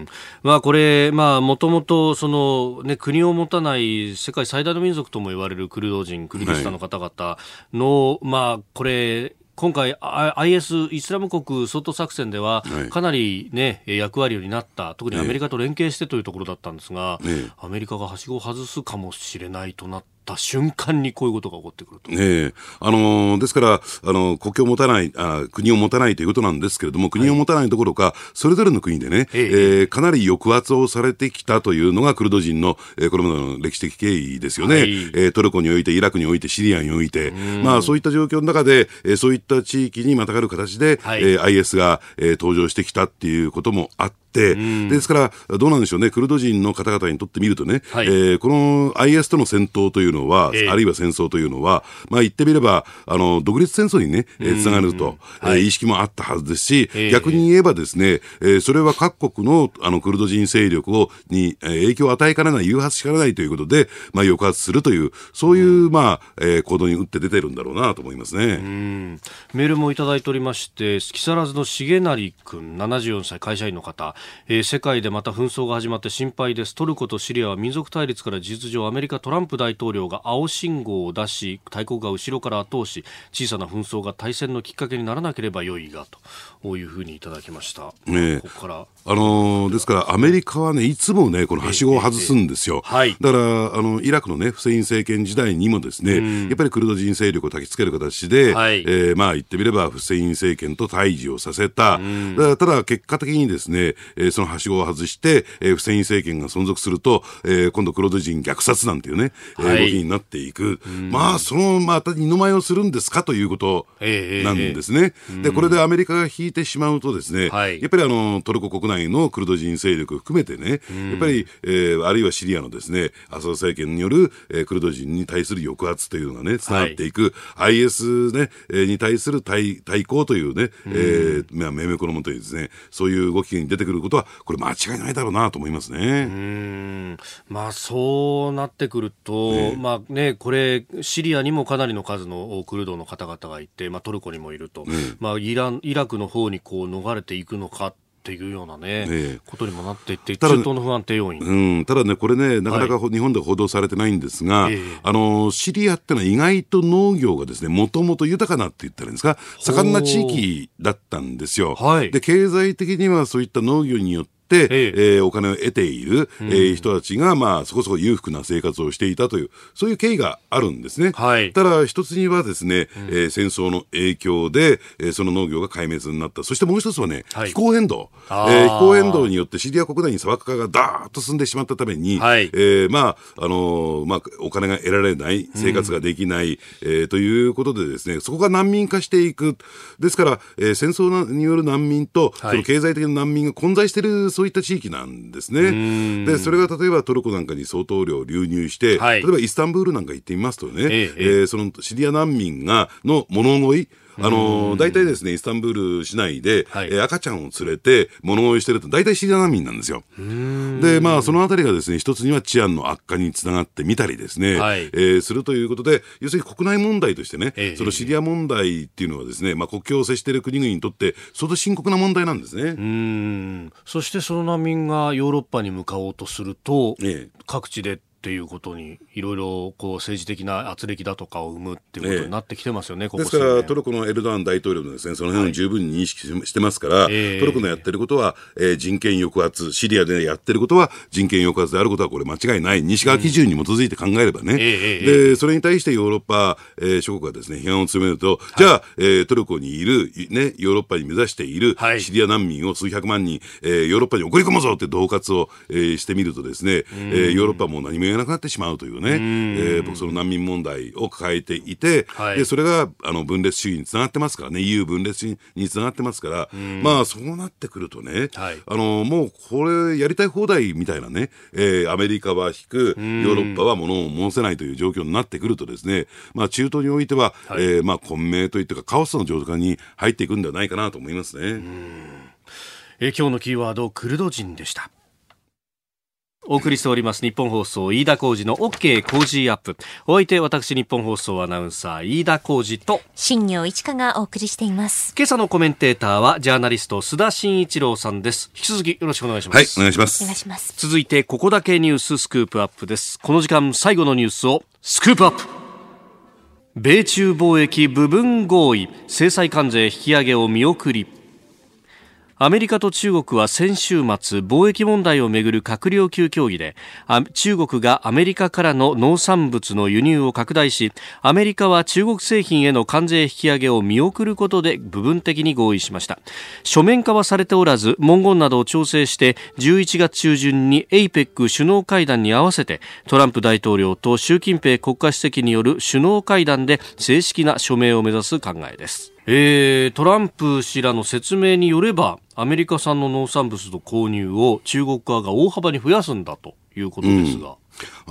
[0.04, 0.06] ー、
[0.42, 7.38] まあ、これ、まあ、もともとその、ね、国を持たない世界最大の民族とも言われるクルド人、クルディスタンの方々
[7.72, 8.39] の、はい、まあ、
[8.74, 9.94] これ、今回、
[10.37, 17.20] IS・ イスラム国掃討作戦では、かなり、ね、役割を担った、特にアメリカと連携してというところだったんですが、
[17.59, 22.10] アメリカがはしごを外すかもしれないとなった瞬間にこういうことが起こってくると。
[22.10, 29.82] ねあのー、ですから、あのー、国境を持たないあ、国を持たないということなんですけれども、国を持たないどころか、はい、それぞれの国でね、ええ。
[29.84, 34.74] ー、かなり抑圧をされてきたというのがクルド人の、えー、これまでの歴史的経緯ですよね。
[34.76, 45.14] はい、えー、トルコにおいて、イラクにおいて、シリアにおいて、まあそういった状況の中で、えー、そういった地域にまたがる形で、はい、えー、IS が、えー、登場してきたっていうこともあって、、ですか
[45.48, 68.58] ら、どうなんでしょうね、クルド人の方々にとってみるとね、はい、えー、この IS との戦闘というのは、えー、あるいは戦争というのは、まあ言ってみれば、あの、独立戦争にね、えー、つながると、はい、えー、意識もあったはずですし、えー、逆に言えばですね、えー、それは各国のあのクルド人勢力をに、えー、影響を与えかねない、誘発しかねないということで、まあ抑圧するという、そういう、まあ、えー、行動に打って出てるんだろうなと思いますね。
[69.54, 74.14] メールもいただいておりまして、木更津の重成君、74歳、会社員の方、
[74.48, 76.74] えー、世界でまた紛争が始まって心配です。
[76.74, 86.06] トルコとシリアは民族対立から事実上アメリカトランプ大統領が青信号を出し大国が後ろから後押し小さな紛争が大戦のきっかけにならなければ良いが
[86.62, 88.87] というふうにいただきました、ね、ここから。
[89.06, 110.81] あのー、ですからアメリカはねいつもねこのはしごを外すんですよ、はい、だからあのイラクのねフセイン政権時代にもですね、うん、やっぱりクルド人勢力を焚きつける形で、はい、えー、まあ言ってみればフセイン政権と対峙をさせた、うん、だただ結果的にですね、えー、そのはしごを外して、えー、フセイン政権が存続すると、えー、今度クロード人虐殺なんていうね、はい、動きになっていく。
[111.11, 114.07] まあ、そのまた二の舞をするんですかということな
[114.53, 115.14] んですね。
[115.31, 135.98] えー、で、これでアメリカが引いてしまうとですね、はい、やっぱりあの、トルコ国内のクルド人勢力含めてね、やっぱり、えー、あるいはシリアのですね、アサド政権による、えー、クルド人に対する抑圧というのがね、つながっていく、はい、IS ね、えー、に対する対対抗というね、えー、まあ、命名のもとにですね、そういう動きに出てくることは、これ間違いないだろうなと思いますね。
[135.98, 137.16] うん。
[137.48, 144.84] まあ、そうなってくると、ね、まあね、これ、シリアにもかなりの数のクルドの方々がいて、まあ、トルコにもいると、
[145.18, 161.76] まあ、イランイラクの方にこう逃れていくのかっていうようなね、ねことにもなっていって、中東の不安定要因、うん、ただね、これね、なかなか日本で報道されてないんですが、はい、あのシリアってのは意外と農業がですね、もともと豊かなって言ったらいいんですか、盛んな地域だったんですよ。
[161.76, 165.20] はい、で経済的にはそういった農業によって、ええ。
[165.20, 171.12] ー、お金を得ている、えー、人たちが、まあ、そこそこ裕福な生活をしていたという、そういう経緯があるんですね。
[171.14, 176.42] はい、ただ、一つにはですね、うん、えー、戦争の影響で、えー、その農業が壊滅になった。
[176.44, 178.10] そしてもう一つはね、はい、気候変動。
[178.28, 189.56] えー、気候変動によってシリア国内に砂漠化がダーッと進んでしまったために、はい、えー、まあ、あのー、まあ、お金が得られない、生活ができない、うん、えー、ということでですね、そこが難民化していく。
[189.98, 196.24] ですから、えー、戦争による難民と、その経済的な難民が混在している、そういった地域なんんですね。
[196.24, 201.14] で、それが例えばトルコなんかに相当量流入して、はい、例えばイスタンブールなんか行ってみますとね、ええ。
[201.16, 203.88] えー、そのシリア難民が、の物乞い、
[204.22, 210.02] あの大体ですね、イスタンブール市内で、はい、え赤ちゃんを連れて物乞いしてると、大体シリア難民なんですよ。
[210.80, 222.62] で、まあ、そのあたりがですね、一つには治安の悪化につながってみたりですね、はい、えー、するということで、要するに国内問題としてね、えそのシリア問題っていうのはですね、まあ、国境を接している国々にとって、相当深刻な問題なんですね。
[222.62, 223.72] うん。
[223.85, 242.83] そしてその難民がヨーロッパに向かおうとすると、ええ、各地でっていうことにいろいろこう政治的な圧力だとかを生むっていうことになってきてますよね、ええ、ですからトルコのエルドアン大統領もですねその辺を十分に認識してますから、はい、トルコのやってることは、えー、人権抑圧シリアでやってることは人権抑圧であることはこれ間違いない。
[242.83, 264.61] 西側基準に基づいて考えればね、うん、でそれに対してヨーロッパ、えー、諸国がですね批判を強めると、はい、じゃあ、えー、トルコにいる、ね、ヨーロッパに目指しているシリア難民を数百万人、えー、ヨーロッパに送り込むぞって恫喝を、えー、してみるとですね、えー、ヨーロッパも何も言えなくなってしまうというね、えー、僕その難民問題を抱えていて、はい、でそれがあの分裂主義につながってますからね。
[264.61, 266.49] EU 分裂につながってますから、
[266.83, 281.62] まあそうなってくるとね、はい、あのもうこれやりたい放題みたいなね、えー、アメリカは引くヨーロッパはものを申せないという状況になってくるとですね、まあ、中東においては、はい、えー、まあ混迷といったかカオスの状態に入っていくんではないかなと思いますね。
[282.99, 284.90] えー、今日のキーワードクルド人でした。
[286.46, 289.76] お送りしております日本放送飯田浩二の OK 工事アップ。
[290.07, 295.14] お相手私日本放送アナウンサー飯田浩二と新業一華がお送りしています。
[295.16, 298.50] 今朝のコメンテーターはジャーナリスト須田慎一郎さんです。
[298.57, 299.57] 引き続きよろしくお願いします。
[299.57, 300.24] はいお願いします。
[300.24, 300.74] お願いします。
[300.76, 303.18] 続いてここだけニューススクープアップです。
[303.20, 305.44] この時間最後のニュースをスクープアップ。
[306.74, 308.88] 米中貿易部分合意。
[309.09, 311.07] 制裁関税引き上げを見送り
[312.42, 316.74] アメリカと中国は先週末貿易問題をめぐる閣僚級協議で
[317.35, 326.18] 中国がアメリカからの農産物の輸入を拡大しアメリカは中国製品への関税引き上げを見送ることで部分的に合意しました。
[326.64, 339.10] 書面化はされておらず文言などを調整して11月中旬に APEC 首脳会談に合わせてトランプ大統領と習近平国家主席による首脳会談で正式な署名を目指す考えです。
[339.26, 347.50] えー、トランプ氏らの説明によればアメリカ産の農産物の購入を中国側が大幅に増やすんだということですが。
[347.50, 347.54] うん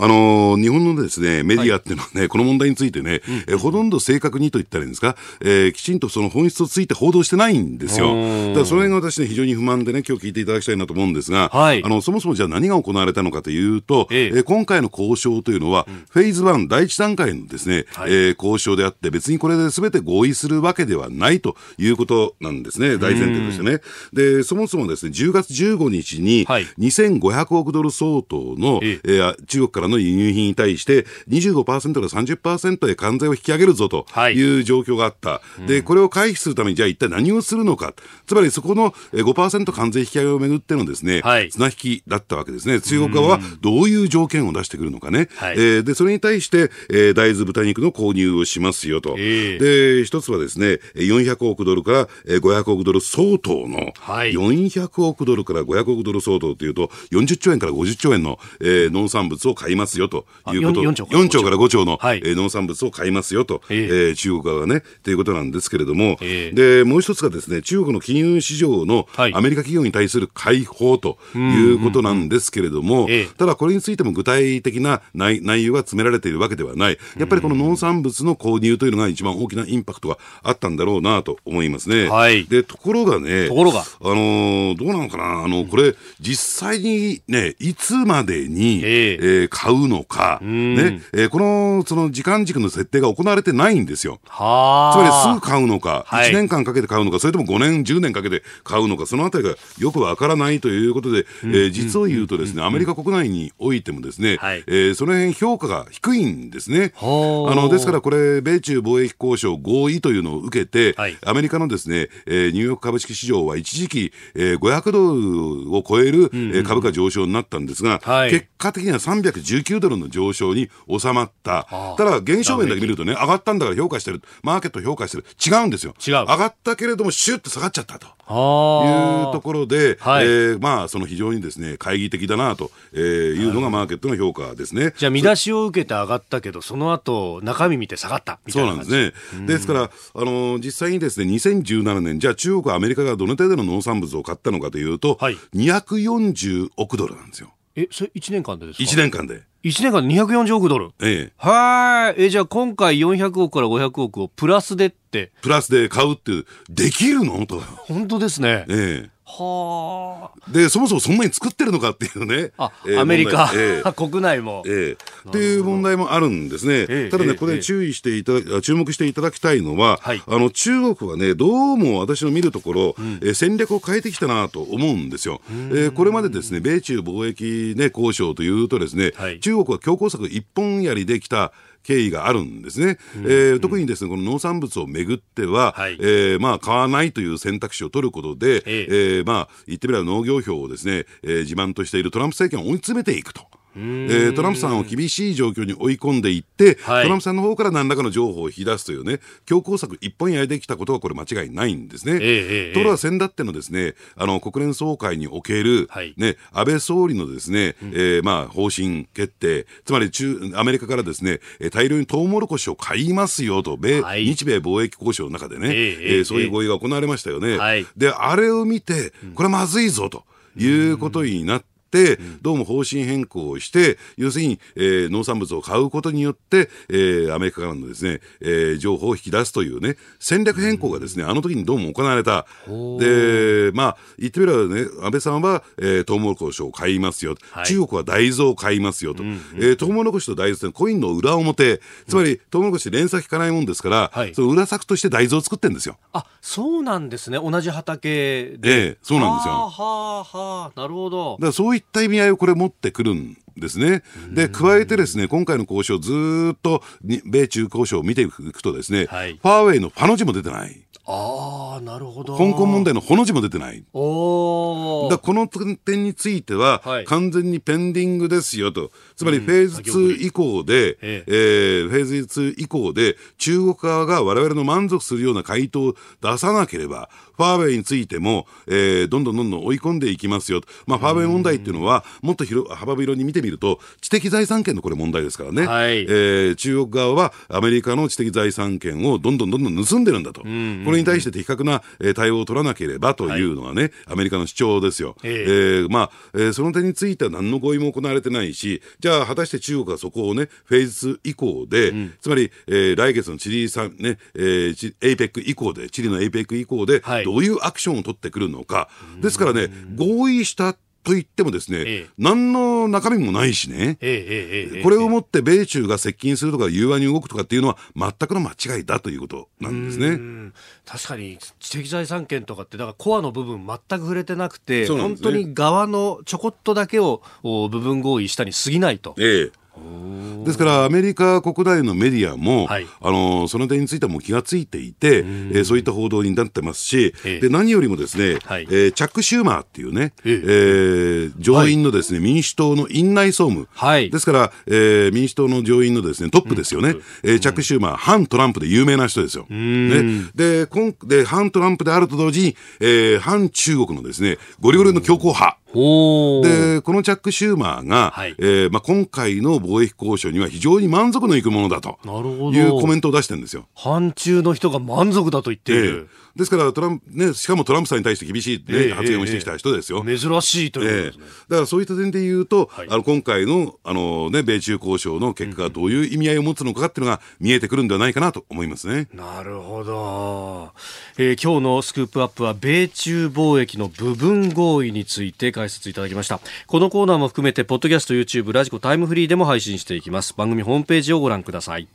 [0.02, 8.08] あのー、日本のですね、メディアっていうのはね、はい、この問題についてね、うん、えほとんど正確にと言ったらいいんですか、えー、きちんとその本質をついて報道してないんですよ。
[8.08, 14.40] だからその辺が私ね、非常に不満でね、今日聞いていただきたいなと思うんですが、はい、あの、そもそもじゃあ何が行われたのかというと、ええ。
[14.40, 23.82] ー、今回の交渉というのは、うん、フェーズ1、第一段階のですね、はい、えー、交渉であって、別にこれで全て合意するわけではないということなんですね、大前提としてね。
[24.14, 29.20] で、そもそもですね、10月15日に、2500億ドル相当の、ええ。
[29.20, 35.30] ー、中中国からの輸入品に対して25%から30%で関税を引き上げるぞという状況があった。
[35.30, 37.93] はい、で、これを回避するためにじゃあ一体何をするのか。
[38.28, 42.82] つまりそこの5%関税引き上げをめぐってのですね、はい、綱引きだったわけですね。
[42.82, 45.30] 中国側はどういう条件を出してくるのかね。
[45.36, 49.15] はい、えー、で、それに対して、えー、大豆豚肉の購入をしますよと。
[49.17, 60.82] えー、で、一つはですね、400億ドルから500億ドル相当の、はい、400億ドルから500億ドル相当というと、40兆円から50兆円の、えー、農産物を買いますよということ。
[60.82, 76.98] 4, 兆 ,4 兆から5兆の、はい、えー、農産物を買いますよと、えー、えー、中国側がね、ということなんですけれども、えー、で、もう一つがですね、中国の金融市場のアメリカ企業に対する開放ということなんですけれども、ただこれについても具体的な内内容が詰められているわけではない。
[77.18, 82.10] やっぱりこの農産物の購入というのが一番大きなインパクトがあったんだろうなと思いますね。
[82.10, 94.22] はい、で、ところがね、ところが、あのー、どうなのかな、あの、これ、実際にね、いつまでに、えー、えー、買うのか、ね、えー、この、その時間軸の設定が行われてないんですよ。
[94.26, 106.93] はつまりすぐ買うのか、はい、1年間かけて買うのか、それとも5年、10年かけて買うのか、そのあたりがよくわからないということで、えー、実を言うとですね、アメリカ国内においてもですね、はい、えー、その辺評価が低いんですね。
[107.01, 116.32] あの、ですからこれ、米中貿易交渉合意というのを受けて、はい、アメリカのですね、えー、ニューヨーク株式市場は一時期、えー、500ドルを超える、
[116.64, 118.99] 株価上昇になったんですが、はい、結果的には
[119.50, 121.68] 319ドルの上昇に収まった。
[121.97, 125.93] ただ、現象面だけ見るとね、上がったんだから評価してる、マーケット評価してる、違うんですよ。
[126.06, 126.14] 違う。
[126.14, 128.08] 上がったけれども、シュッと下がっちゃったと。
[128.30, 133.02] いうところで、はい、えー、まあ、その非常にですね、懐疑的だなと、えー、
[133.34, 134.93] いうのがマーケットの評価ですね。
[134.97, 139.47] じゃあ、見出しを受けて上がったけど、その後、中身見て下がったそうなんですね。
[139.47, 147.52] ですから、あの、実際にですね、2017年、じゃあ中国、アメリカがどの程度の農産物を買ったのかというと、はい、240億ドルなんですよ。
[147.76, 149.43] え、それ1年間でですか ?1 年間で。
[149.63, 150.91] 1年間で240億ドル？
[151.01, 151.34] ええ。
[151.38, 152.24] はい。
[152.24, 155.32] え、じゃあ今回400億から500億をプラスでって。
[155.41, 157.45] プラスで買うっていう、できるの？
[157.45, 157.59] と。
[157.59, 158.65] 本当ですね。
[158.70, 159.09] ええ。
[159.32, 160.51] はあ。
[160.51, 162.51] で、そもそもそんなに作ってるのかっていうね。
[162.57, 164.63] あ、えー、アメリカ、えー、 国内も。
[164.65, 165.30] ええー。
[165.30, 166.88] っていう問題もあるんですね。
[166.89, 175.41] えー、ただね、これ注意していただ、注目していただきたいのは、はい、あの、中国はね、どうも私の見るところ、うん、えー、戦略を変えてきたなと思うんですよ。
[175.49, 181.51] えー、これまでですね、米中貿易ね、交渉というとですね、はい、中国は強硬策一本やりできた、
[181.84, 182.97] 経緯があるんですね。
[183.17, 193.47] うん、えー、特にですね、この農産物をめぐっては、はい、えー、まあ、買わないという選択肢を取ることで、ええー、まあ、言ってみれば農業票をですね、えー、自慢としているトランプ政権を追い詰めていくと。
[193.76, 202.20] えー、トランプさんを厳しい状況に追い込んでいって、はい、トランプさんの方から何らかの情報を引き出すというね、強硬策一本やりできたことはこれ間違いないんですね。
[202.22, 211.39] えー、ところが先だってのですね、あの国連総会における、はい、ね、安倍総理のですね、うん、えー、まあ方針決定、つまり中アメリカからですね、
[211.72, 217.57] 大量にトウモロコシを買いますよと、米、はい、日米貿易交渉の中でね、えー、えー、そういう合意が行われましたよね。
[217.95, 220.24] で、あれを見て、これはまずいぞと。
[220.57, 221.63] いうことになっ、
[222.42, 232.46] どうも方針変更をして、要するに、えー、農産物を買うことによって、えー、アメリカからのですね、えー、情報を引き出すというね、戦略変更がですね、あの時にどうも行われた。
[233.00, 237.36] で、まあ、言ってみればね、安倍さんは、えー、トウモロコシを買いますよ。
[237.52, 239.24] はい、中国は大豆を買いますよと。
[239.24, 245.98] うんうん、えー、トウモロコシと大豆ってコインの裏表、つまり、うん、トウモロコシ連鎖引かないもんですから、はい、その裏作として大豆を作ってるんですよ。
[246.14, 247.38] あ、そうなんですね。
[247.38, 248.70] 同じ畑で。
[248.70, 249.54] ええそうなんですよ。
[249.54, 251.34] はあ、はあ、なるほど。
[251.34, 254.03] だからそういった意味合いをこれ持ってくるんですね。
[254.32, 256.84] で、加えてですね、今回の交渉、ずっと
[257.25, 260.82] 米中交渉を見ていくとですね、はい、ファーウェイのファの字も出てない。
[261.11, 262.38] ああ、なるほど。
[262.38, 263.84] 香港問題のほの字も出てない。
[263.93, 268.91] おだこの点については、はい、完全にペンディングですよと。
[269.20, 280.70] つまりフェーズ2以降で、うん、えー、フェーズ2以降で、中国側が我々の満足するような回答を出さなければ、ファーウェイについても、えー、どんどんどんどん追い込んでいきますよと。
[280.88, 285.67] まあ、ファーウェイ問題っていうのは、もっと広幅広に見てみると、知的財産権のこれ問題ですからね。
[285.67, 290.43] はい、えー、中国側はアメリカの知的財産権をどんどんどんどん盗んでるんだと。
[290.43, 291.82] これに対して的確な
[292.15, 295.17] 対応を取らなければというのがね、はい、アメリカの主張ですよ。
[295.24, 308.89] えー、えー、まあ、えー、その点については何の合意も行われてないし、じゃあ果たして中国はそこをね、フェーズ以降で、うん、つまり、えー、来月のチリさんね、えー、エイペック以降で、チリのエイペック以降で、どういうアクションを取ってくるのか。
[309.22, 320.52] ですからね、合意したと言ってもですね、ええ、何の中身もないしね、え、これをもって米中が接近するとか融和に動くとかっていうのは全くの間違いだということなんですね。
[320.86, 329.16] 確かに知的財産権とかってだからコアの部分全く触れてなくて、ね、本当に側のちょこっとだけを部分合意したに過ぎないと。
[329.18, 329.60] ええ
[330.45, 340.39] ですからアメリカ国内のメディアも、はい、あのその点についてはもう気がついていて、えー、そういった報道になってますし、えで何よりもですね、はい、えー、チャック・シューマーっていうね、ええ。
[341.27, 349.45] ー、上院のですね、はい、民主党の院内総務、はい、ですから、えー、民主党の上院のですねトップですよね、うん、えー、チャック・シューマー、反トランプで有名な人ですよ。
[349.49, 361.99] ね、で今で反トランプであると同時に、えー、反中国のですねゴリゴリの強硬派、で、このチャック・シューマーが、はい、えー、まあ、今回の貿易交渉には非常に満足のいくものだと
[362.53, 363.67] いうコメントを出してるんですよ。
[363.76, 366.09] 反中の人が満足だと言っている。
[366.11, 370.03] えーですからトランプ、ね、しかもトランプさんに対して厳しい、ねえー、発言をしてきた人ですよ。
[370.05, 371.17] えー、珍しいという、ね、
[371.49, 379.07] だからそういった点で言うと、はい、あの今回のあの、ね、米中交渉の結果がどういう意味合いを持つのかっていうのが見えてくるんではないかなと思いますね。
[379.13, 380.71] なるほど。
[381.17, 386.39] えー、今日のスクープアップは米中貿易の部分合意について解説いただきました。
[386.67, 390.34] このコーナーも含めて、ポッドキャスト、YouTube、ラジコ、タイムフリーでも配信していきます。
[390.36, 391.88] 番組ホームページをご覧ください。